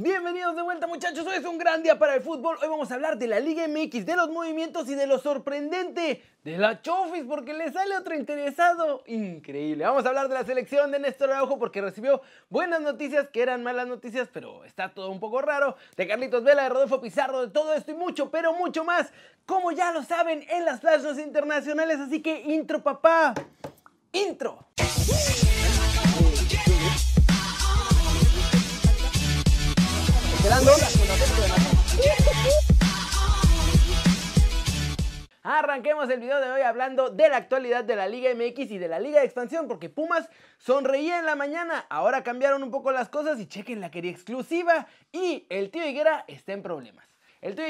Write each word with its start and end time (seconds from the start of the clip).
Bienvenidos 0.00 0.54
de 0.54 0.62
vuelta 0.62 0.86
muchachos, 0.86 1.26
hoy 1.26 1.38
es 1.38 1.44
un 1.44 1.58
gran 1.58 1.82
día 1.82 1.98
para 1.98 2.14
el 2.14 2.22
fútbol. 2.22 2.56
Hoy 2.62 2.68
vamos 2.68 2.88
a 2.88 2.94
hablar 2.94 3.18
de 3.18 3.26
la 3.26 3.40
Liga 3.40 3.66
MX, 3.66 4.06
de 4.06 4.14
los 4.14 4.30
movimientos 4.30 4.88
y 4.88 4.94
de 4.94 5.08
lo 5.08 5.18
sorprendente 5.18 6.22
de 6.44 6.56
la 6.56 6.80
Chofis 6.80 7.24
porque 7.24 7.52
le 7.52 7.72
sale 7.72 7.96
otro 7.96 8.14
interesado. 8.14 9.02
Increíble. 9.08 9.84
Vamos 9.84 10.06
a 10.06 10.10
hablar 10.10 10.28
de 10.28 10.34
la 10.34 10.44
selección 10.44 10.92
de 10.92 11.00
Néstor 11.00 11.32
Araujo 11.32 11.58
porque 11.58 11.80
recibió 11.80 12.22
buenas 12.48 12.80
noticias 12.80 13.28
que 13.30 13.42
eran 13.42 13.64
malas 13.64 13.88
noticias, 13.88 14.28
pero 14.32 14.64
está 14.64 14.94
todo 14.94 15.10
un 15.10 15.18
poco 15.18 15.42
raro. 15.42 15.74
De 15.96 16.06
Carlitos 16.06 16.44
Vela, 16.44 16.62
de 16.62 16.68
Rodolfo 16.68 17.00
Pizarro, 17.00 17.44
de 17.44 17.52
todo 17.52 17.74
esto 17.74 17.90
y 17.90 17.94
mucho, 17.94 18.30
pero 18.30 18.52
mucho 18.52 18.84
más. 18.84 19.12
Como 19.46 19.72
ya 19.72 19.90
lo 19.90 20.04
saben 20.04 20.46
en 20.48 20.64
las 20.64 20.78
plazas 20.78 21.18
internacionales, 21.18 21.98
así 21.98 22.22
que 22.22 22.42
intro 22.42 22.84
papá. 22.84 23.34
Intro. 24.12 24.64
Arranquemos 35.42 36.08
el 36.08 36.20
video 36.20 36.40
de 36.40 36.50
hoy 36.50 36.62
hablando 36.62 37.10
de 37.10 37.28
la 37.28 37.36
actualidad 37.36 37.84
de 37.84 37.96
la 37.96 38.08
Liga 38.08 38.30
MX 38.34 38.70
y 38.70 38.78
de 38.78 38.88
la 38.88 38.98
Liga 38.98 39.20
de 39.20 39.26
Expansión, 39.26 39.68
porque 39.68 39.90
Pumas 39.90 40.28
sonreía 40.56 41.18
en 41.18 41.26
la 41.26 41.34
mañana, 41.34 41.84
ahora 41.90 42.22
cambiaron 42.22 42.62
un 42.62 42.70
poco 42.70 42.92
las 42.92 43.10
cosas 43.10 43.38
y 43.40 43.46
chequen 43.46 43.82
la 43.82 43.90
quería 43.90 44.10
exclusiva 44.10 44.86
y 45.12 45.46
el 45.50 45.70
tío 45.70 45.86
Higuera 45.86 46.24
está 46.28 46.54
en 46.54 46.62
problemas. 46.62 47.17
El 47.40 47.54
tío 47.54 47.64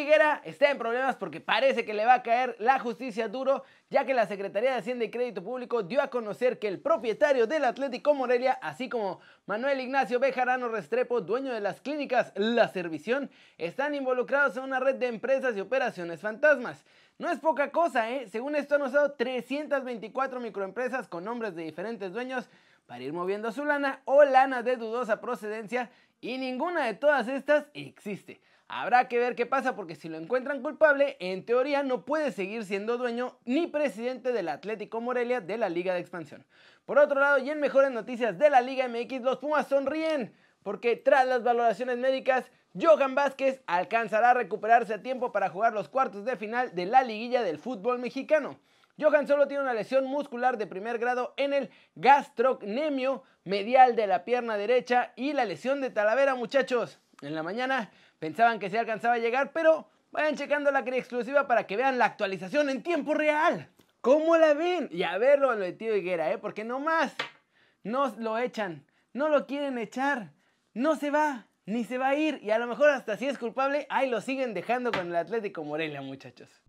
está 0.44 0.70
en 0.70 0.78
problemas 0.78 1.16
porque 1.16 1.42
parece 1.42 1.84
que 1.84 1.92
le 1.92 2.06
va 2.06 2.14
a 2.14 2.22
caer 2.22 2.56
la 2.58 2.78
justicia 2.78 3.28
duro, 3.28 3.64
ya 3.90 4.06
que 4.06 4.14
la 4.14 4.26
Secretaría 4.26 4.72
de 4.72 4.78
Hacienda 4.78 5.04
y 5.04 5.10
Crédito 5.10 5.44
Público 5.44 5.82
dio 5.82 6.00
a 6.00 6.08
conocer 6.08 6.58
que 6.58 6.68
el 6.68 6.80
propietario 6.80 7.46
del 7.46 7.66
Atlético 7.66 8.14
Morelia, 8.14 8.52
así 8.62 8.88
como 8.88 9.20
Manuel 9.44 9.82
Ignacio 9.82 10.20
Bejarano 10.20 10.68
Restrepo, 10.68 11.20
dueño 11.20 11.52
de 11.52 11.60
las 11.60 11.82
clínicas 11.82 12.32
La 12.34 12.68
Servición, 12.68 13.30
están 13.58 13.94
involucrados 13.94 14.56
en 14.56 14.62
una 14.62 14.80
red 14.80 14.94
de 14.94 15.08
empresas 15.08 15.54
y 15.54 15.60
operaciones 15.60 16.22
fantasmas. 16.22 16.86
No 17.18 17.30
es 17.30 17.38
poca 17.38 17.70
cosa, 17.70 18.10
¿eh? 18.10 18.26
Según 18.28 18.56
esto 18.56 18.76
han 18.76 18.82
usado 18.82 19.12
324 19.12 20.40
microempresas 20.40 21.08
con 21.08 21.24
nombres 21.24 21.54
de 21.54 21.64
diferentes 21.64 22.10
dueños 22.14 22.48
para 22.86 23.04
ir 23.04 23.12
moviendo 23.12 23.52
su 23.52 23.66
lana 23.66 24.00
o 24.06 24.24
lana 24.24 24.62
de 24.62 24.76
dudosa 24.76 25.20
procedencia 25.20 25.90
y 26.20 26.38
ninguna 26.38 26.86
de 26.86 26.94
todas 26.94 27.28
estas 27.28 27.66
existe. 27.74 28.40
Habrá 28.70 29.08
que 29.08 29.18
ver 29.18 29.34
qué 29.34 29.46
pasa 29.46 29.74
porque 29.74 29.94
si 29.94 30.10
lo 30.10 30.18
encuentran 30.18 30.62
culpable, 30.62 31.16
en 31.20 31.46
teoría 31.46 31.82
no 31.82 32.04
puede 32.04 32.32
seguir 32.32 32.64
siendo 32.64 32.98
dueño 32.98 33.38
ni 33.46 33.66
presidente 33.66 34.32
del 34.32 34.48
Atlético 34.48 35.00
Morelia 35.00 35.40
de 35.40 35.56
la 35.56 35.70
Liga 35.70 35.94
de 35.94 36.00
Expansión. 36.00 36.44
Por 36.84 36.98
otro 36.98 37.18
lado, 37.18 37.38
y 37.38 37.48
en 37.48 37.60
mejores 37.60 37.90
noticias 37.90 38.38
de 38.38 38.50
la 38.50 38.60
Liga 38.60 38.86
MX, 38.86 39.22
los 39.22 39.38
Pumas 39.38 39.68
sonríen 39.68 40.34
porque 40.62 40.96
tras 40.96 41.26
las 41.26 41.42
valoraciones 41.42 41.96
médicas, 41.96 42.50
Johan 42.78 43.14
Vázquez 43.14 43.62
alcanzará 43.66 44.32
a 44.32 44.34
recuperarse 44.34 44.92
a 44.92 45.02
tiempo 45.02 45.32
para 45.32 45.48
jugar 45.48 45.72
los 45.72 45.88
cuartos 45.88 46.26
de 46.26 46.36
final 46.36 46.74
de 46.74 46.84
la 46.84 47.02
liguilla 47.02 47.42
del 47.42 47.58
fútbol 47.58 47.98
mexicano. 47.98 48.60
Johan 49.00 49.28
solo 49.28 49.46
tiene 49.46 49.62
una 49.62 49.74
lesión 49.74 50.06
muscular 50.06 50.58
de 50.58 50.66
primer 50.66 50.98
grado 50.98 51.32
en 51.36 51.52
el 51.52 51.70
gastrocnemio 51.94 53.22
medial 53.44 53.94
de 53.94 54.08
la 54.08 54.24
pierna 54.24 54.56
derecha 54.56 55.12
y 55.14 55.32
la 55.32 55.44
lesión 55.44 55.80
de 55.80 55.90
Talavera, 55.90 56.34
muchachos. 56.34 56.98
En 57.22 57.34
la 57.34 57.44
mañana 57.44 57.92
pensaban 58.18 58.58
que 58.58 58.70
se 58.70 58.78
alcanzaba 58.78 59.14
a 59.14 59.18
llegar, 59.18 59.52
pero 59.52 59.88
vayan 60.10 60.34
checando 60.34 60.72
la 60.72 60.84
cría 60.84 60.98
exclusiva 60.98 61.46
para 61.46 61.66
que 61.66 61.76
vean 61.76 61.98
la 61.98 62.06
actualización 62.06 62.70
en 62.70 62.82
tiempo 62.82 63.14
real. 63.14 63.70
¿Cómo 64.00 64.36
la 64.36 64.54
ven? 64.54 64.88
Y 64.90 65.04
a 65.04 65.16
verlo 65.18 65.54
lo 65.54 65.74
tío 65.74 65.94
Higuera, 65.94 66.32
¿eh? 66.32 66.38
Porque 66.38 66.64
nomás 66.64 67.14
no 67.84 68.12
lo 68.18 68.36
echan, 68.36 68.84
no 69.12 69.28
lo 69.28 69.46
quieren 69.46 69.78
echar, 69.78 70.32
no 70.74 70.96
se 70.96 71.10
va, 71.10 71.46
ni 71.66 71.84
se 71.84 71.98
va 71.98 72.08
a 72.08 72.14
ir. 72.16 72.40
Y 72.42 72.50
a 72.50 72.58
lo 72.58 72.66
mejor 72.66 72.90
hasta 72.90 73.16
si 73.16 73.26
es 73.28 73.38
culpable, 73.38 73.86
ahí 73.90 74.10
lo 74.10 74.20
siguen 74.20 74.54
dejando 74.54 74.90
con 74.90 75.06
el 75.06 75.16
Atlético 75.16 75.62
Morelia, 75.62 76.02
muchachos. 76.02 76.62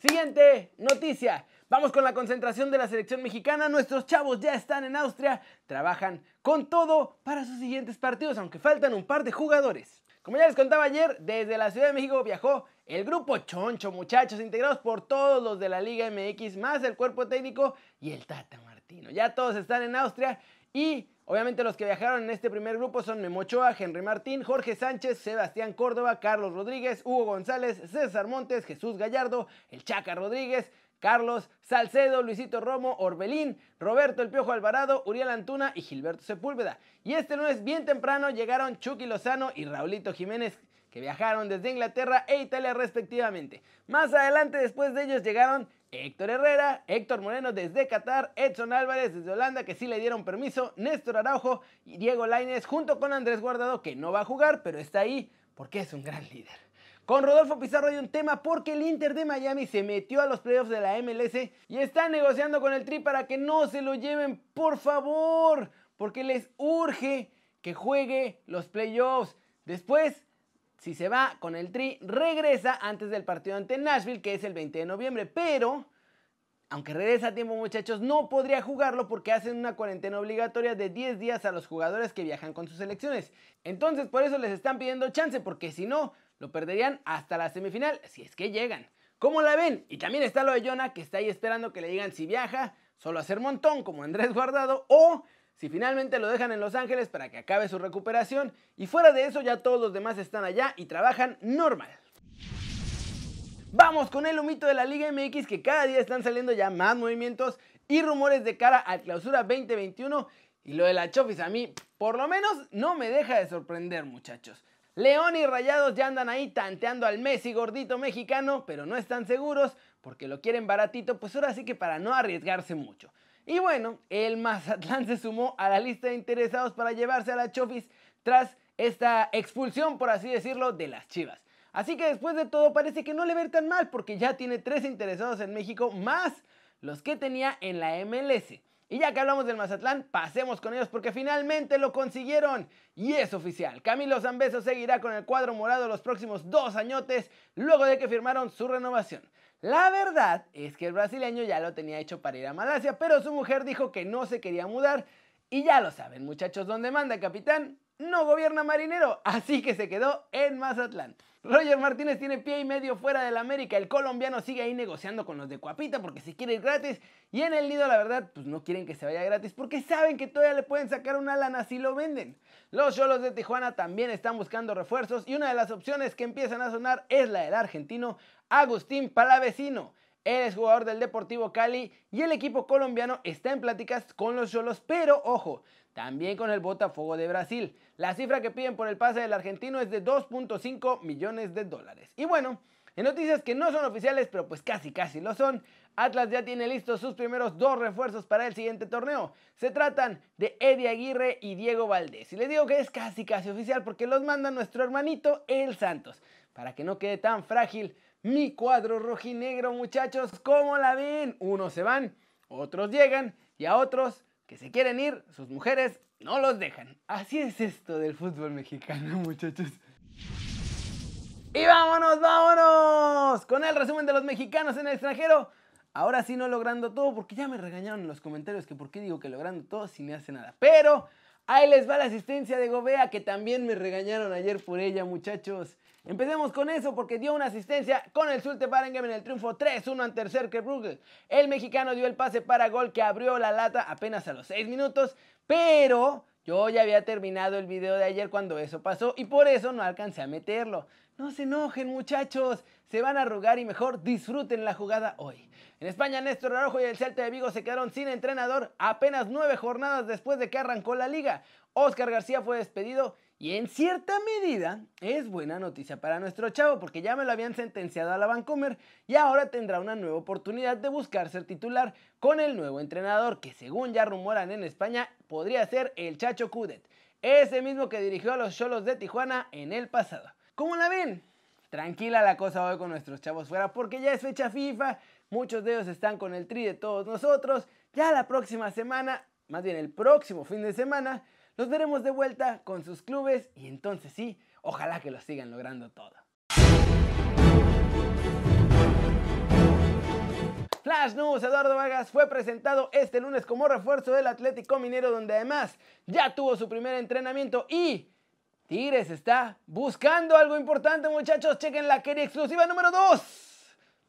Siguiente 0.00 0.72
noticia. 0.78 1.44
Vamos 1.68 1.92
con 1.92 2.02
la 2.02 2.14
concentración 2.14 2.70
de 2.70 2.78
la 2.78 2.88
selección 2.88 3.22
mexicana. 3.22 3.68
Nuestros 3.68 4.06
chavos 4.06 4.40
ya 4.40 4.54
están 4.54 4.84
en 4.84 4.96
Austria, 4.96 5.42
trabajan 5.66 6.24
con 6.40 6.70
todo 6.70 7.18
para 7.22 7.44
sus 7.44 7.58
siguientes 7.58 7.98
partidos, 7.98 8.38
aunque 8.38 8.58
faltan 8.58 8.94
un 8.94 9.04
par 9.04 9.24
de 9.24 9.32
jugadores. 9.32 10.02
Como 10.22 10.38
ya 10.38 10.46
les 10.46 10.56
contaba 10.56 10.84
ayer, 10.84 11.18
desde 11.20 11.58
la 11.58 11.70
Ciudad 11.70 11.88
de 11.88 11.92
México 11.92 12.24
viajó 12.24 12.64
el 12.86 13.04
grupo 13.04 13.36
Choncho, 13.36 13.92
muchachos, 13.92 14.40
integrados 14.40 14.78
por 14.78 15.06
todos 15.06 15.42
los 15.42 15.60
de 15.60 15.68
la 15.68 15.82
Liga 15.82 16.10
MX, 16.10 16.56
más 16.56 16.82
el 16.82 16.96
cuerpo 16.96 17.28
técnico 17.28 17.74
y 18.00 18.12
el 18.12 18.24
Tata 18.24 18.58
Martino. 18.62 19.10
Ya 19.10 19.34
todos 19.34 19.54
están 19.54 19.82
en 19.82 19.96
Austria 19.96 20.40
y 20.72 21.10
obviamente 21.30 21.62
los 21.62 21.76
que 21.76 21.84
viajaron 21.84 22.24
en 22.24 22.30
este 22.30 22.50
primer 22.50 22.76
grupo 22.76 23.04
son 23.04 23.20
Memochoa, 23.20 23.76
Henry 23.78 24.02
Martín, 24.02 24.42
Jorge 24.42 24.74
Sánchez, 24.74 25.18
Sebastián 25.18 25.74
Córdoba, 25.74 26.18
Carlos 26.18 26.52
Rodríguez, 26.52 27.02
Hugo 27.04 27.24
González, 27.24 27.80
César 27.88 28.26
Montes, 28.26 28.64
Jesús 28.64 28.98
Gallardo, 28.98 29.46
el 29.70 29.84
Chaca 29.84 30.16
Rodríguez, 30.16 30.72
Carlos 30.98 31.48
Salcedo, 31.60 32.20
Luisito 32.22 32.60
Romo, 32.60 32.96
Orbelín, 32.98 33.60
Roberto 33.78 34.22
El 34.22 34.30
Piojo 34.30 34.50
Alvarado, 34.50 35.04
Uriel 35.06 35.28
Antuna 35.28 35.70
y 35.76 35.82
Gilberto 35.82 36.24
Sepúlveda. 36.24 36.80
Y 37.04 37.14
este 37.14 37.36
lunes 37.36 37.62
bien 37.62 37.84
temprano 37.84 38.30
llegaron 38.30 38.80
Chucky 38.80 39.06
Lozano 39.06 39.52
y 39.54 39.66
Raulito 39.66 40.12
Jiménez 40.12 40.58
que 40.90 41.00
viajaron 41.00 41.48
desde 41.48 41.70
Inglaterra 41.70 42.24
e 42.26 42.42
Italia 42.42 42.74
respectivamente. 42.74 43.62
Más 43.86 44.12
adelante 44.12 44.58
después 44.58 44.94
de 44.94 45.04
ellos 45.04 45.22
llegaron 45.22 45.68
Héctor 45.92 46.30
Herrera, 46.30 46.84
Héctor 46.86 47.20
Moreno 47.20 47.52
desde 47.52 47.88
Qatar, 47.88 48.32
Edson 48.36 48.72
Álvarez 48.72 49.12
desde 49.12 49.32
Holanda 49.32 49.64
que 49.64 49.74
sí 49.74 49.86
le 49.86 49.98
dieron 49.98 50.24
permiso, 50.24 50.72
Néstor 50.76 51.16
Araujo 51.16 51.62
y 51.84 51.98
Diego 51.98 52.26
Lainez 52.26 52.64
junto 52.64 53.00
con 53.00 53.12
Andrés 53.12 53.40
Guardado 53.40 53.82
que 53.82 53.96
no 53.96 54.12
va 54.12 54.20
a 54.20 54.24
jugar 54.24 54.62
pero 54.62 54.78
está 54.78 55.00
ahí 55.00 55.32
porque 55.54 55.80
es 55.80 55.92
un 55.92 56.02
gran 56.02 56.22
líder. 56.28 56.70
Con 57.06 57.24
Rodolfo 57.24 57.58
Pizarro 57.58 57.88
hay 57.88 57.96
un 57.96 58.08
tema 58.08 58.40
porque 58.40 58.74
el 58.74 58.82
Inter 58.82 59.14
de 59.14 59.24
Miami 59.24 59.66
se 59.66 59.82
metió 59.82 60.20
a 60.20 60.26
los 60.26 60.40
playoffs 60.40 60.70
de 60.70 60.80
la 60.80 60.96
MLS 61.02 61.50
y 61.66 61.78
está 61.78 62.08
negociando 62.08 62.60
con 62.60 62.72
el 62.72 62.84
Tri 62.84 63.00
para 63.00 63.26
que 63.26 63.36
no 63.36 63.66
se 63.66 63.82
lo 63.82 63.96
lleven, 63.96 64.40
por 64.54 64.78
favor, 64.78 65.72
porque 65.96 66.22
les 66.22 66.48
urge 66.56 67.32
que 67.62 67.74
juegue 67.74 68.40
los 68.46 68.68
playoffs. 68.68 69.36
Después, 69.64 70.24
si 70.80 70.94
se 70.94 71.10
va 71.10 71.36
con 71.40 71.56
el 71.56 71.70
Tri, 71.70 71.98
regresa 72.00 72.78
antes 72.80 73.10
del 73.10 73.22
partido 73.22 73.54
ante 73.54 73.76
Nashville, 73.76 74.22
que 74.22 74.32
es 74.32 74.44
el 74.44 74.54
20 74.54 74.78
de 74.78 74.86
noviembre, 74.86 75.26
pero 75.26 75.84
aunque 76.70 76.94
regresa 76.94 77.28
a 77.28 77.34
tiempo 77.34 77.54
muchachos, 77.54 78.00
no 78.00 78.30
podría 78.30 78.62
jugarlo 78.62 79.06
porque 79.06 79.30
hacen 79.30 79.58
una 79.58 79.76
cuarentena 79.76 80.18
obligatoria 80.18 80.74
de 80.74 80.88
10 80.88 81.18
días 81.18 81.44
a 81.44 81.52
los 81.52 81.66
jugadores 81.66 82.14
que 82.14 82.24
viajan 82.24 82.54
con 82.54 82.66
sus 82.66 82.78
selecciones. 82.78 83.30
Entonces 83.62 84.08
por 84.08 84.22
eso 84.22 84.38
les 84.38 84.52
están 84.52 84.78
pidiendo 84.78 85.10
chance, 85.10 85.38
porque 85.40 85.70
si 85.70 85.84
no, 85.84 86.14
lo 86.38 86.50
perderían 86.50 87.02
hasta 87.04 87.36
la 87.36 87.50
semifinal, 87.50 88.00
si 88.04 88.22
es 88.22 88.34
que 88.34 88.50
llegan. 88.50 88.88
¿Cómo 89.18 89.42
la 89.42 89.56
ven? 89.56 89.84
Y 89.90 89.98
también 89.98 90.24
está 90.24 90.44
lo 90.44 90.52
de 90.52 90.66
Jonah, 90.66 90.94
que 90.94 91.02
está 91.02 91.18
ahí 91.18 91.28
esperando 91.28 91.74
que 91.74 91.82
le 91.82 91.88
digan 91.88 92.12
si 92.12 92.24
viaja, 92.24 92.74
solo 92.96 93.18
hacer 93.18 93.38
montón, 93.38 93.82
como 93.82 94.02
Andrés 94.02 94.32
Guardado, 94.32 94.86
o 94.88 95.24
si 95.60 95.68
finalmente 95.68 96.18
lo 96.18 96.28
dejan 96.28 96.52
en 96.52 96.60
Los 96.60 96.74
Ángeles 96.74 97.10
para 97.10 97.28
que 97.28 97.36
acabe 97.36 97.68
su 97.68 97.78
recuperación. 97.78 98.50
Y 98.78 98.86
fuera 98.86 99.12
de 99.12 99.26
eso, 99.26 99.42
ya 99.42 99.58
todos 99.58 99.78
los 99.78 99.92
demás 99.92 100.16
están 100.16 100.42
allá 100.42 100.72
y 100.74 100.86
trabajan 100.86 101.36
normal. 101.42 101.90
Vamos 103.70 104.10
con 104.10 104.24
el 104.24 104.38
humito 104.38 104.66
de 104.66 104.72
la 104.72 104.86
Liga 104.86 105.12
MX, 105.12 105.46
que 105.46 105.60
cada 105.60 105.84
día 105.84 105.98
están 105.98 106.22
saliendo 106.22 106.52
ya 106.52 106.70
más 106.70 106.96
movimientos 106.96 107.58
y 107.88 108.00
rumores 108.00 108.42
de 108.42 108.56
cara 108.56 108.78
al 108.78 109.02
clausura 109.02 109.42
2021. 109.42 110.28
Y 110.64 110.72
lo 110.72 110.86
de 110.86 110.94
la 110.94 111.10
Chofis 111.10 111.40
a 111.40 111.50
mí, 111.50 111.74
por 111.98 112.16
lo 112.16 112.26
menos, 112.26 112.66
no 112.70 112.94
me 112.94 113.10
deja 113.10 113.38
de 113.38 113.46
sorprender, 113.46 114.06
muchachos. 114.06 114.64
León 114.94 115.36
y 115.36 115.44
Rayados 115.44 115.94
ya 115.94 116.06
andan 116.06 116.30
ahí 116.30 116.48
tanteando 116.48 117.06
al 117.06 117.18
Messi 117.18 117.52
gordito 117.52 117.98
mexicano, 117.98 118.64
pero 118.64 118.86
no 118.86 118.96
están 118.96 119.26
seguros 119.26 119.76
porque 120.00 120.26
lo 120.26 120.40
quieren 120.40 120.66
baratito, 120.66 121.20
pues 121.20 121.36
ahora 121.36 121.52
sí 121.52 121.66
que 121.66 121.74
para 121.74 121.98
no 121.98 122.14
arriesgarse 122.14 122.74
mucho. 122.74 123.12
Y 123.50 123.58
bueno, 123.58 123.98
el 124.10 124.36
Mazatlán 124.36 125.06
se 125.06 125.16
sumó 125.16 125.56
a 125.58 125.68
la 125.68 125.80
lista 125.80 126.06
de 126.06 126.14
interesados 126.14 126.72
para 126.72 126.92
llevarse 126.92 127.32
a 127.32 127.34
la 127.34 127.50
Chofis 127.50 127.90
tras 128.22 128.56
esta 128.76 129.28
expulsión, 129.32 129.98
por 129.98 130.08
así 130.08 130.28
decirlo, 130.28 130.70
de 130.70 130.86
las 130.86 131.08
Chivas. 131.08 131.40
Así 131.72 131.96
que 131.96 132.06
después 132.06 132.36
de 132.36 132.46
todo 132.46 132.72
parece 132.72 133.02
que 133.02 133.12
no 133.12 133.24
le 133.24 133.34
ve 133.34 133.48
tan 133.48 133.66
mal 133.66 133.90
porque 133.90 134.18
ya 134.18 134.36
tiene 134.36 134.58
tres 134.58 134.84
interesados 134.84 135.40
en 135.40 135.52
México 135.52 135.90
más 135.90 136.44
los 136.80 137.02
que 137.02 137.16
tenía 137.16 137.58
en 137.60 137.80
la 137.80 137.96
MLS. 138.04 138.52
Y 138.88 139.00
ya 139.00 139.12
que 139.12 139.18
hablamos 139.18 139.46
del 139.46 139.56
Mazatlán, 139.56 140.06
pasemos 140.12 140.60
con 140.60 140.72
ellos 140.72 140.86
porque 140.86 141.10
finalmente 141.10 141.76
lo 141.78 141.92
consiguieron. 141.92 142.68
Y 142.94 143.14
es 143.14 143.34
oficial, 143.34 143.82
Camilo 143.82 144.20
Zambeso 144.20 144.62
seguirá 144.62 145.00
con 145.00 145.12
el 145.12 145.24
cuadro 145.24 145.54
morado 145.54 145.88
los 145.88 146.02
próximos 146.02 146.48
dos 146.48 146.76
añotes 146.76 147.32
luego 147.56 147.84
de 147.84 147.98
que 147.98 148.06
firmaron 148.06 148.48
su 148.48 148.68
renovación. 148.68 149.28
La 149.62 149.90
verdad 149.90 150.46
es 150.54 150.74
que 150.76 150.86
el 150.86 150.94
brasileño 150.94 151.42
ya 151.42 151.60
lo 151.60 151.74
tenía 151.74 151.98
hecho 151.98 152.22
para 152.22 152.38
ir 152.38 152.46
a 152.46 152.54
Malasia, 152.54 152.98
pero 152.98 153.22
su 153.22 153.32
mujer 153.32 153.64
dijo 153.64 153.92
que 153.92 154.06
no 154.06 154.24
se 154.24 154.40
quería 154.40 154.66
mudar. 154.66 155.04
Y 155.50 155.64
ya 155.64 155.82
lo 155.82 155.90
saben 155.90 156.24
muchachos, 156.24 156.66
donde 156.66 156.90
manda 156.90 157.20
capitán, 157.20 157.78
no 157.98 158.24
gobierna 158.24 158.64
Marinero, 158.64 159.20
así 159.24 159.60
que 159.60 159.74
se 159.74 159.88
quedó 159.88 160.26
en 160.32 160.58
Mazatlán. 160.58 161.14
Roger 161.42 161.78
Martínez 161.78 162.18
tiene 162.18 162.36
pie 162.36 162.60
y 162.60 162.66
medio 162.66 162.96
fuera 162.96 163.22
del 163.22 163.38
América. 163.38 163.78
El 163.78 163.88
colombiano 163.88 164.42
sigue 164.42 164.60
ahí 164.60 164.74
negociando 164.74 165.24
con 165.24 165.38
los 165.38 165.48
de 165.48 165.56
Cuapita 165.56 166.02
porque 166.02 166.20
si 166.20 166.34
quiere 166.34 166.52
ir 166.52 166.60
gratis. 166.60 167.00
Y 167.32 167.40
en 167.40 167.54
el 167.54 167.70
nido, 167.70 167.88
la 167.88 167.96
verdad, 167.96 168.30
pues 168.34 168.44
no 168.44 168.62
quieren 168.62 168.84
que 168.84 168.94
se 168.94 169.06
vaya 169.06 169.24
gratis 169.24 169.54
porque 169.54 169.80
saben 169.80 170.18
que 170.18 170.26
todavía 170.26 170.54
le 170.54 170.62
pueden 170.62 170.90
sacar 170.90 171.16
una 171.16 171.36
lana 171.36 171.64
si 171.64 171.78
lo 171.78 171.94
venden. 171.94 172.36
Los 172.70 172.94
Cholos 172.94 173.22
de 173.22 173.30
Tijuana 173.30 173.72
también 173.72 174.10
están 174.10 174.36
buscando 174.36 174.74
refuerzos 174.74 175.26
y 175.26 175.34
una 175.34 175.48
de 175.48 175.54
las 175.54 175.70
opciones 175.70 176.14
que 176.14 176.24
empiezan 176.24 176.60
a 176.60 176.70
sonar 176.70 177.06
es 177.08 177.30
la 177.30 177.40
del 177.40 177.54
argentino 177.54 178.18
Agustín 178.50 179.08
Palavecino. 179.08 179.94
Él 180.24 180.42
es 180.42 180.54
jugador 180.54 180.84
del 180.84 181.00
Deportivo 181.00 181.52
Cali 181.52 181.92
y 182.10 182.22
el 182.22 182.32
equipo 182.32 182.66
colombiano 182.66 183.20
está 183.24 183.52
en 183.52 183.60
pláticas 183.60 184.12
con 184.14 184.36
los 184.36 184.50
Cholos, 184.50 184.82
pero 184.86 185.22
ojo, 185.24 185.62
también 185.94 186.36
con 186.36 186.50
el 186.50 186.60
Botafogo 186.60 187.16
de 187.16 187.28
Brasil. 187.28 187.76
La 187.96 188.14
cifra 188.14 188.40
que 188.40 188.50
piden 188.50 188.76
por 188.76 188.88
el 188.88 188.98
pase 188.98 189.20
del 189.20 189.32
argentino 189.32 189.80
es 189.80 189.90
de 189.90 190.04
2.5 190.04 191.02
millones 191.02 191.54
de 191.54 191.64
dólares. 191.64 192.12
Y 192.16 192.26
bueno, 192.26 192.60
en 192.96 193.04
noticias 193.04 193.42
que 193.42 193.54
no 193.54 193.72
son 193.72 193.84
oficiales, 193.84 194.28
pero 194.28 194.46
pues 194.46 194.62
casi 194.62 194.92
casi 194.92 195.20
lo 195.20 195.34
son, 195.34 195.62
Atlas 195.96 196.30
ya 196.30 196.44
tiene 196.44 196.66
listos 196.66 197.00
sus 197.00 197.14
primeros 197.14 197.56
dos 197.56 197.78
refuerzos 197.78 198.26
para 198.26 198.46
el 198.46 198.54
siguiente 198.54 198.86
torneo. 198.86 199.32
Se 199.54 199.70
tratan 199.70 200.20
de 200.36 200.56
Eddie 200.60 200.88
Aguirre 200.88 201.38
y 201.40 201.54
Diego 201.54 201.86
Valdés. 201.86 202.32
Y 202.32 202.36
les 202.36 202.48
digo 202.48 202.66
que 202.66 202.80
es 202.80 202.90
casi 202.90 203.24
casi 203.24 203.50
oficial 203.50 203.84
porque 203.84 204.06
los 204.06 204.22
manda 204.22 204.50
nuestro 204.50 204.84
hermanito 204.84 205.44
El 205.48 205.76
Santos. 205.76 206.22
Para 206.52 206.74
que 206.74 206.84
no 206.84 206.98
quede 206.98 207.16
tan 207.16 207.44
frágil 207.44 207.96
mi 208.22 208.54
cuadro 208.54 208.98
rojinegro, 208.98 209.72
muchachos, 209.72 210.38
¿cómo 210.40 210.76
la 210.76 210.94
ven? 210.94 211.36
Unos 211.38 211.72
se 211.72 211.82
van, 211.82 212.14
otros 212.48 212.90
llegan 212.90 213.34
y 213.56 213.64
a 213.64 213.76
otros 213.76 214.24
que 214.46 214.56
se 214.56 214.70
quieren 214.70 215.00
ir, 215.00 215.24
sus 215.34 215.48
mujeres 215.48 216.00
no 216.18 216.38
los 216.38 216.58
dejan. 216.58 216.98
Así 217.06 217.38
es 217.38 217.60
esto 217.60 217.98
del 217.98 218.14
fútbol 218.14 218.50
mexicano, 218.50 219.18
muchachos. 219.24 219.70
Y 221.54 221.66
vámonos, 221.66 222.20
vámonos 222.20 223.46
con 223.46 223.64
el 223.64 223.74
resumen 223.74 224.06
de 224.06 224.12
los 224.12 224.24
mexicanos 224.24 224.76
en 224.76 224.86
el 224.86 224.92
extranjero. 224.94 225.50
Ahora 225.92 226.22
sí 226.22 226.36
no 226.36 226.46
logrando 226.46 226.92
todo, 226.92 227.14
porque 227.14 227.34
ya 227.34 227.48
me 227.48 227.56
regañaron 227.56 228.00
en 228.00 228.06
los 228.06 228.20
comentarios 228.20 228.66
que 228.66 228.76
por 228.76 228.90
qué 228.90 229.00
digo 229.00 229.18
que 229.18 229.28
logrando 229.28 229.64
todo 229.64 229.88
si 229.88 230.04
no 230.04 230.14
hace 230.14 230.30
nada. 230.30 230.54
Pero 230.60 231.08
ahí 231.46 231.68
les 231.68 231.88
va 231.88 231.98
la 231.98 232.04
asistencia 232.04 232.58
de 232.58 232.68
Gobea, 232.68 233.10
que 233.10 233.20
también 233.20 233.66
me 233.66 233.74
regañaron 233.74 234.32
ayer 234.32 234.64
por 234.64 234.78
ella, 234.78 235.04
muchachos. 235.04 235.76
Empecemos 236.04 236.52
con 236.52 236.70
eso 236.70 236.94
porque 236.94 237.18
dio 237.18 237.34
una 237.34 237.46
asistencia 237.46 238.02
con 238.12 238.30
el 238.30 238.40
Zulte 238.40 238.66
Barengem 238.66 239.04
en 239.04 239.10
el 239.10 239.22
triunfo 239.22 239.58
3-1 239.58 240.02
ante 240.02 240.22
el 240.22 240.30
Cercle 240.30 240.62
Brugge. 240.62 240.98
El 241.28 241.48
mexicano 241.48 241.94
dio 241.94 242.06
el 242.06 242.16
pase 242.16 242.40
para 242.40 242.70
gol 242.70 242.92
que 242.92 243.02
abrió 243.02 243.38
la 243.38 243.52
lata 243.52 243.82
apenas 243.82 244.26
a 244.26 244.32
los 244.32 244.46
6 244.46 244.66
minutos, 244.66 245.16
pero 245.46 246.24
yo 246.42 246.70
ya 246.70 246.82
había 246.82 247.04
terminado 247.04 247.58
el 247.58 247.66
video 247.66 247.96
de 247.96 248.04
ayer 248.04 248.30
cuando 248.30 248.58
eso 248.58 248.82
pasó 248.82 249.12
y 249.16 249.26
por 249.26 249.46
eso 249.46 249.72
no 249.72 249.82
alcancé 249.82 250.22
a 250.22 250.26
meterlo. 250.26 250.86
No 251.18 251.32
se 251.32 251.42
enojen 251.42 251.88
muchachos, 251.88 252.64
se 252.90 253.02
van 253.02 253.18
a 253.18 253.22
arrugar 253.22 253.58
y 253.58 253.66
mejor 253.66 254.02
disfruten 254.02 254.64
la 254.64 254.72
jugada 254.72 255.14
hoy. 255.18 255.50
En 255.80 255.86
España, 255.86 256.22
Néstor 256.22 256.56
Araujo 256.56 256.80
y 256.80 256.84
el 256.84 256.96
Celta 256.96 257.24
de 257.24 257.30
Vigo 257.30 257.50
se 257.50 257.62
quedaron 257.62 257.92
sin 257.92 258.08
entrenador 258.08 258.74
apenas 258.78 259.28
nueve 259.28 259.58
jornadas 259.58 260.06
después 260.06 260.38
de 260.38 260.48
que 260.48 260.58
arrancó 260.58 260.94
la 260.94 261.08
liga. 261.08 261.42
Oscar 261.74 262.10
García 262.10 262.40
fue 262.40 262.56
despedido 262.56 263.16
y 263.40 263.56
en 263.56 263.68
cierta 263.68 264.12
medida 264.20 264.84
es 265.00 265.26
buena 265.26 265.58
noticia 265.58 265.98
para 265.98 266.20
nuestro 266.20 266.50
chavo 266.50 266.78
porque 266.78 267.00
ya 267.00 267.16
me 267.16 267.24
lo 267.24 267.32
habían 267.32 267.54
sentenciado 267.54 268.12
a 268.12 268.18
la 268.18 268.26
Vancomer 268.26 268.76
y 269.06 269.16
ahora 269.16 269.50
tendrá 269.50 269.80
una 269.80 269.96
nueva 269.96 270.16
oportunidad 270.16 270.76
de 270.76 270.90
buscar 270.90 271.30
ser 271.30 271.44
titular 271.44 271.94
con 272.20 272.38
el 272.38 272.54
nuevo 272.54 272.80
entrenador 272.80 273.40
que 273.40 273.54
según 273.54 273.94
ya 273.94 274.04
rumoran 274.04 274.50
en 274.50 274.62
España 274.62 275.08
podría 275.26 275.66
ser 275.66 275.94
el 275.96 276.18
Chacho 276.18 276.50
Cudet, 276.50 276.86
ese 277.22 277.62
mismo 277.62 277.88
que 277.88 278.02
dirigió 278.02 278.34
a 278.34 278.36
los 278.36 278.54
Cholos 278.54 278.84
de 278.84 278.96
Tijuana 278.96 279.48
en 279.52 279.72
el 279.72 279.88
pasado. 279.88 280.30
¿Cómo 280.54 280.76
la 280.76 280.90
ven? 280.90 281.22
Tranquila 281.70 282.20
la 282.20 282.36
cosa 282.36 282.62
hoy 282.66 282.76
con 282.76 282.90
nuestros 282.90 283.22
chavos 283.22 283.48
fuera 283.48 283.72
porque 283.72 284.02
ya 284.02 284.12
es 284.12 284.20
fecha 284.20 284.50
FIFA, 284.50 284.98
muchos 285.30 285.64
de 285.64 285.76
ellos 285.76 285.88
están 285.88 286.18
con 286.18 286.34
el 286.34 286.46
tri 286.46 286.66
de 286.66 286.74
todos 286.74 287.06
nosotros, 287.06 287.66
ya 287.94 288.12
la 288.12 288.28
próxima 288.28 288.70
semana, 288.70 289.24
más 289.48 289.62
bien 289.62 289.76
el 289.76 289.88
próximo 289.88 290.44
fin 290.44 290.60
de 290.60 290.74
semana, 290.74 291.24
los 291.60 291.68
veremos 291.68 292.02
de 292.02 292.10
vuelta 292.10 292.62
con 292.64 292.82
sus 292.82 293.02
clubes 293.02 293.50
y 293.54 293.66
entonces 293.66 294.14
sí, 294.14 294.40
ojalá 294.62 294.98
que 295.00 295.10
lo 295.10 295.20
sigan 295.20 295.50
logrando 295.50 295.90
todo. 295.90 296.14
Flash 300.82 301.12
News, 301.12 301.42
Eduardo 301.42 301.76
Vargas 301.76 302.10
fue 302.10 302.30
presentado 302.30 302.88
este 302.94 303.20
lunes 303.20 303.44
como 303.44 303.68
refuerzo 303.68 304.12
del 304.12 304.26
Atlético 304.26 304.78
Minero, 304.78 305.10
donde 305.10 305.34
además 305.34 305.76
ya 306.06 306.34
tuvo 306.34 306.56
su 306.56 306.66
primer 306.66 306.94
entrenamiento 306.94 307.66
y 307.68 308.08
Tigres 308.66 309.10
está 309.10 309.58
buscando 309.66 310.38
algo 310.38 310.56
importante, 310.56 311.10
muchachos. 311.10 311.58
Chequen 311.58 311.86
la 311.86 312.02
quería 312.02 312.24
exclusiva 312.24 312.64
número 312.64 312.90
2. 312.90 313.20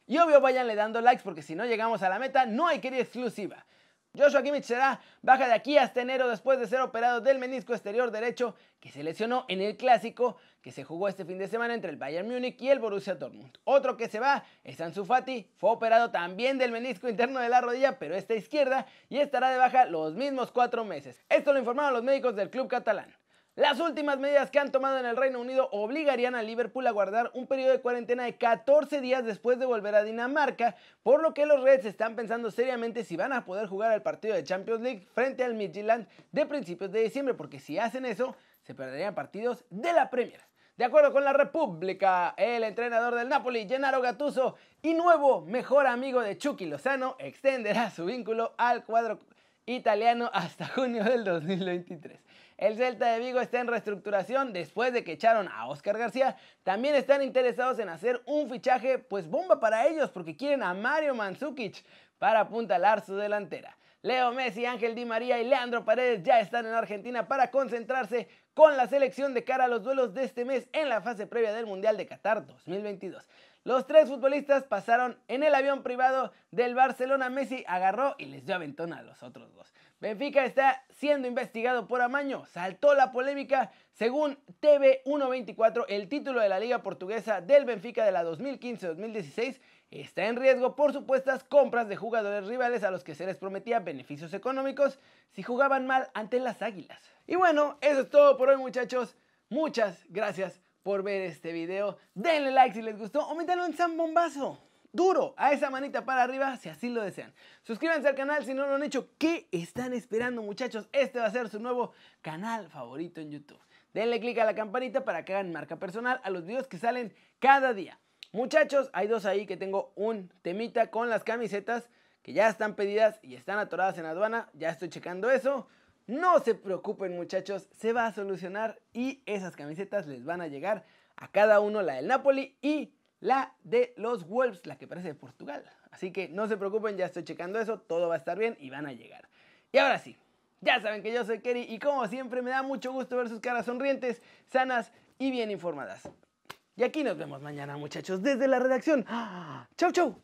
Y 0.07 0.17
obvio, 0.19 0.39
váyanle 0.39 0.75
dando 0.75 1.01
likes 1.01 1.21
porque 1.21 1.41
si 1.41 1.53
no 1.53 1.65
llegamos 1.65 2.01
a 2.01 2.07
la 2.07 2.17
meta, 2.17 2.45
no 2.45 2.67
hay 2.67 2.79
quería 2.79 3.01
exclusiva. 3.01 3.65
Joshua 4.13 4.43
Kimmich 4.43 4.65
será 4.65 4.99
baja 5.21 5.47
de 5.47 5.53
aquí 5.53 5.77
hasta 5.77 6.01
enero 6.01 6.27
después 6.27 6.59
de 6.59 6.67
ser 6.67 6.81
operado 6.81 7.21
del 7.21 7.39
menisco 7.39 7.73
exterior 7.73 8.11
derecho 8.11 8.55
que 8.81 8.91
se 8.91 9.03
lesionó 9.03 9.45
en 9.47 9.61
el 9.61 9.77
clásico 9.77 10.35
que 10.61 10.73
se 10.73 10.83
jugó 10.83 11.07
este 11.07 11.23
fin 11.23 11.37
de 11.37 11.47
semana 11.47 11.73
entre 11.73 11.91
el 11.91 11.95
Bayern 11.95 12.27
Múnich 12.27 12.61
y 12.61 12.67
el 12.67 12.79
Borussia 12.79 13.15
Dortmund. 13.15 13.57
Otro 13.63 13.95
que 13.95 14.09
se 14.09 14.19
va 14.19 14.43
es 14.65 14.81
Ansu 14.81 15.05
fue 15.05 15.45
operado 15.61 16.11
también 16.11 16.57
del 16.57 16.73
menisco 16.73 17.07
interno 17.07 17.39
de 17.39 17.47
la 17.47 17.61
rodilla, 17.61 17.99
pero 17.99 18.13
esta 18.13 18.35
izquierda 18.35 18.85
y 19.07 19.19
estará 19.19 19.49
de 19.49 19.57
baja 19.57 19.85
los 19.85 20.13
mismos 20.13 20.51
cuatro 20.51 20.83
meses. 20.83 21.23
Esto 21.29 21.53
lo 21.53 21.59
informaron 21.59 21.93
los 21.93 22.03
médicos 22.03 22.35
del 22.35 22.49
club 22.49 22.67
catalán. 22.67 23.15
Las 23.55 23.81
últimas 23.81 24.17
medidas 24.17 24.49
que 24.49 24.59
han 24.59 24.71
tomado 24.71 24.97
en 24.97 25.05
el 25.05 25.17
Reino 25.17 25.41
Unido 25.41 25.67
obligarían 25.73 26.35
a 26.35 26.41
Liverpool 26.41 26.87
a 26.87 26.91
guardar 26.91 27.31
un 27.33 27.47
periodo 27.47 27.73
de 27.73 27.81
cuarentena 27.81 28.23
de 28.23 28.37
14 28.37 29.01
días 29.01 29.25
después 29.25 29.59
de 29.59 29.65
volver 29.65 29.93
a 29.93 30.03
Dinamarca, 30.03 30.77
por 31.03 31.21
lo 31.21 31.33
que 31.33 31.45
los 31.45 31.61
Reds 31.61 31.83
están 31.83 32.15
pensando 32.15 32.49
seriamente 32.49 33.03
si 33.03 33.17
van 33.17 33.33
a 33.33 33.43
poder 33.43 33.67
jugar 33.67 33.91
el 33.91 34.01
partido 34.01 34.35
de 34.35 34.45
Champions 34.45 34.79
League 34.79 35.05
frente 35.13 35.43
al 35.43 35.55
Midtjylland 35.55 36.07
de 36.31 36.45
principios 36.45 36.93
de 36.93 37.03
diciembre, 37.03 37.33
porque 37.33 37.59
si 37.59 37.77
hacen 37.77 38.05
eso, 38.05 38.37
se 38.61 38.73
perderían 38.73 39.15
partidos 39.15 39.65
de 39.69 39.91
la 39.91 40.09
Premier. 40.09 40.39
De 40.77 40.85
acuerdo 40.85 41.11
con 41.11 41.25
la 41.25 41.33
República, 41.33 42.33
el 42.37 42.63
entrenador 42.63 43.15
del 43.15 43.27
Napoli, 43.27 43.67
Gennaro 43.67 43.99
Gattuso, 43.99 44.55
y 44.81 44.93
nuevo 44.93 45.41
mejor 45.41 45.87
amigo 45.87 46.21
de 46.21 46.37
Chucky 46.37 46.67
Lozano, 46.67 47.17
extenderá 47.19 47.91
su 47.91 48.05
vínculo 48.05 48.53
al 48.57 48.85
cuadro 48.85 49.19
italiano 49.65 50.31
hasta 50.33 50.67
junio 50.69 51.03
del 51.03 51.25
2023. 51.25 52.30
El 52.61 52.77
Celta 52.77 53.11
de 53.11 53.19
Vigo 53.19 53.41
está 53.41 53.59
en 53.59 53.65
reestructuración 53.65 54.53
después 54.53 54.93
de 54.93 55.03
que 55.03 55.13
echaron 55.13 55.47
a 55.47 55.65
Oscar 55.65 55.97
García. 55.97 56.37
También 56.61 56.93
están 56.93 57.23
interesados 57.23 57.79
en 57.79 57.89
hacer 57.89 58.21
un 58.27 58.51
fichaje 58.51 58.99
pues 58.99 59.27
bomba 59.27 59.59
para 59.59 59.87
ellos 59.87 60.11
porque 60.11 60.35
quieren 60.37 60.61
a 60.61 60.75
Mario 60.75 61.15
Mandzukic 61.15 61.83
para 62.19 62.41
apuntalar 62.41 63.03
su 63.03 63.15
delantera. 63.15 63.75
Leo 64.03 64.31
Messi, 64.31 64.67
Ángel 64.67 64.93
Di 64.93 65.05
María 65.05 65.39
y 65.41 65.45
Leandro 65.45 65.83
Paredes 65.83 66.21
ya 66.21 66.39
están 66.39 66.67
en 66.67 66.75
Argentina 66.75 67.27
para 67.27 67.49
concentrarse 67.49 68.27
con 68.53 68.77
la 68.77 68.85
selección 68.85 69.33
de 69.33 69.43
cara 69.43 69.63
a 69.63 69.67
los 69.67 69.81
duelos 69.81 70.13
de 70.13 70.23
este 70.23 70.45
mes 70.45 70.69
en 70.71 70.87
la 70.87 71.01
fase 71.01 71.25
previa 71.25 71.53
del 71.53 71.65
Mundial 71.65 71.97
de 71.97 72.05
Qatar 72.05 72.45
2022. 72.45 73.27
Los 73.63 73.85
tres 73.85 74.09
futbolistas 74.09 74.63
pasaron 74.63 75.19
en 75.27 75.43
el 75.43 75.53
avión 75.53 75.83
privado 75.83 76.33
del 76.49 76.73
Barcelona. 76.73 77.29
Messi 77.29 77.63
agarró 77.67 78.15
y 78.17 78.25
les 78.25 78.43
dio 78.43 78.55
aventón 78.55 78.91
a 78.91 79.03
los 79.03 79.21
otros 79.21 79.53
dos. 79.53 79.71
Benfica 79.99 80.43
está 80.45 80.83
siendo 80.89 81.27
investigado 81.27 81.87
por 81.87 82.01
amaño. 82.01 82.43
Saltó 82.47 82.95
la 82.95 83.11
polémica. 83.11 83.71
Según 83.91 84.39
TV124, 84.61 85.85
el 85.89 86.09
título 86.09 86.41
de 86.41 86.49
la 86.49 86.59
Liga 86.59 86.81
Portuguesa 86.81 87.39
del 87.39 87.65
Benfica 87.65 88.03
de 88.03 88.11
la 88.11 88.23
2015-2016 88.23 89.61
está 89.91 90.25
en 90.25 90.37
riesgo 90.37 90.75
por 90.75 90.91
supuestas 90.91 91.43
compras 91.43 91.87
de 91.87 91.97
jugadores 91.97 92.47
rivales 92.47 92.83
a 92.83 92.89
los 92.89 93.03
que 93.03 93.13
se 93.13 93.27
les 93.27 93.37
prometía 93.37 93.79
beneficios 93.79 94.33
económicos 94.33 94.97
si 95.29 95.43
jugaban 95.43 95.85
mal 95.85 96.09
ante 96.15 96.39
las 96.39 96.63
Águilas. 96.63 96.99
Y 97.27 97.35
bueno, 97.35 97.77
eso 97.81 98.01
es 98.01 98.09
todo 98.09 98.37
por 98.37 98.49
hoy 98.49 98.57
muchachos. 98.57 99.15
Muchas 99.49 100.03
gracias 100.09 100.61
por 100.83 101.03
ver 101.03 101.21
este 101.21 101.51
video. 101.51 101.97
Denle 102.13 102.51
like 102.51 102.75
si 102.75 102.81
les 102.81 102.97
gustó 102.97 103.27
o 103.27 103.35
métanlo 103.35 103.65
en 103.65 103.75
San 103.75 103.97
Bombazo. 103.97 104.59
Duro, 104.93 105.33
a 105.37 105.53
esa 105.53 105.69
manita 105.69 106.03
para 106.03 106.23
arriba 106.23 106.57
si 106.57 106.67
así 106.67 106.89
lo 106.89 107.01
desean. 107.01 107.33
Suscríbanse 107.63 108.09
al 108.09 108.15
canal 108.15 108.43
si 108.43 108.53
no 108.53 108.67
lo 108.67 108.75
han 108.75 108.83
hecho. 108.83 109.09
¿Qué 109.17 109.47
están 109.51 109.93
esperando 109.93 110.41
muchachos? 110.41 110.89
Este 110.91 111.19
va 111.19 111.27
a 111.27 111.31
ser 111.31 111.47
su 111.47 111.59
nuevo 111.59 111.93
canal 112.21 112.67
favorito 112.69 113.21
en 113.21 113.31
YouTube. 113.31 113.59
Denle 113.93 114.19
click 114.19 114.37
a 114.39 114.45
la 114.45 114.53
campanita 114.53 115.05
para 115.05 115.23
que 115.23 115.33
hagan 115.33 115.53
marca 115.53 115.77
personal 115.77 116.19
a 116.23 116.29
los 116.29 116.45
videos 116.45 116.67
que 116.67 116.77
salen 116.77 117.13
cada 117.39 117.73
día. 117.73 117.99
Muchachos, 118.33 118.89
hay 118.93 119.07
dos 119.07 119.25
ahí 119.25 119.45
que 119.45 119.57
tengo 119.57 119.93
un 119.95 120.29
temita 120.41 120.87
con 120.87 121.09
las 121.09 121.23
camisetas 121.23 121.89
que 122.21 122.33
ya 122.33 122.47
están 122.49 122.75
pedidas 122.75 123.19
y 123.21 123.35
están 123.35 123.59
atoradas 123.59 123.97
en 123.97 124.05
aduana. 124.05 124.49
Ya 124.53 124.69
estoy 124.69 124.89
checando 124.89 125.29
eso. 125.31 125.67
No 126.07 126.39
se 126.39 126.55
preocupen 126.55 127.15
muchachos, 127.15 127.67
se 127.77 127.93
va 127.93 128.07
a 128.07 128.13
solucionar 128.13 128.79
y 128.93 129.21
esas 129.25 129.55
camisetas 129.55 130.07
les 130.07 130.25
van 130.25 130.41
a 130.41 130.47
llegar 130.47 130.85
a 131.15 131.29
cada 131.29 131.59
uno, 131.59 131.81
la 131.81 131.95
del 131.95 132.07
Napoli 132.07 132.57
y 132.61 132.93
la 133.19 133.53
de 133.63 133.93
los 133.97 134.27
Wolves, 134.27 134.65
la 134.65 134.77
que 134.77 134.87
parece 134.87 135.09
de 135.09 135.15
Portugal. 135.15 135.63
Así 135.91 136.11
que 136.11 136.27
no 136.29 136.47
se 136.47 136.57
preocupen, 136.57 136.97
ya 136.97 137.05
estoy 137.05 137.23
checando 137.23 137.59
eso, 137.59 137.79
todo 137.79 138.07
va 138.07 138.15
a 138.15 138.17
estar 138.17 138.37
bien 138.37 138.57
y 138.59 138.69
van 138.69 138.87
a 138.87 138.93
llegar. 138.93 139.29
Y 139.71 139.77
ahora 139.77 139.99
sí, 139.99 140.17
Ya 140.63 140.79
saben 140.79 141.01
que 141.01 141.11
yo 141.11 141.25
soy 141.25 141.39
Kerry 141.39 141.65
y 141.67 141.79
como 141.79 142.07
siempre 142.07 142.43
me 142.43 142.51
da 142.51 142.61
mucho 142.61 142.91
gusto 142.91 143.17
ver 143.17 143.29
sus 143.29 143.39
caras 143.39 143.65
sonrientes, 143.65 144.21
sanas 144.45 144.91
y 145.17 145.31
bien 145.31 145.49
informadas. 145.49 146.07
Y 146.75 146.83
aquí 146.83 147.03
nos 147.03 147.17
vemos 147.17 147.41
mañana 147.41 147.77
muchachos 147.77 148.21
desde 148.21 148.47
la 148.47 148.59
redacción. 148.59 149.03
¡Chau, 149.75 149.91
chau! 149.91 150.15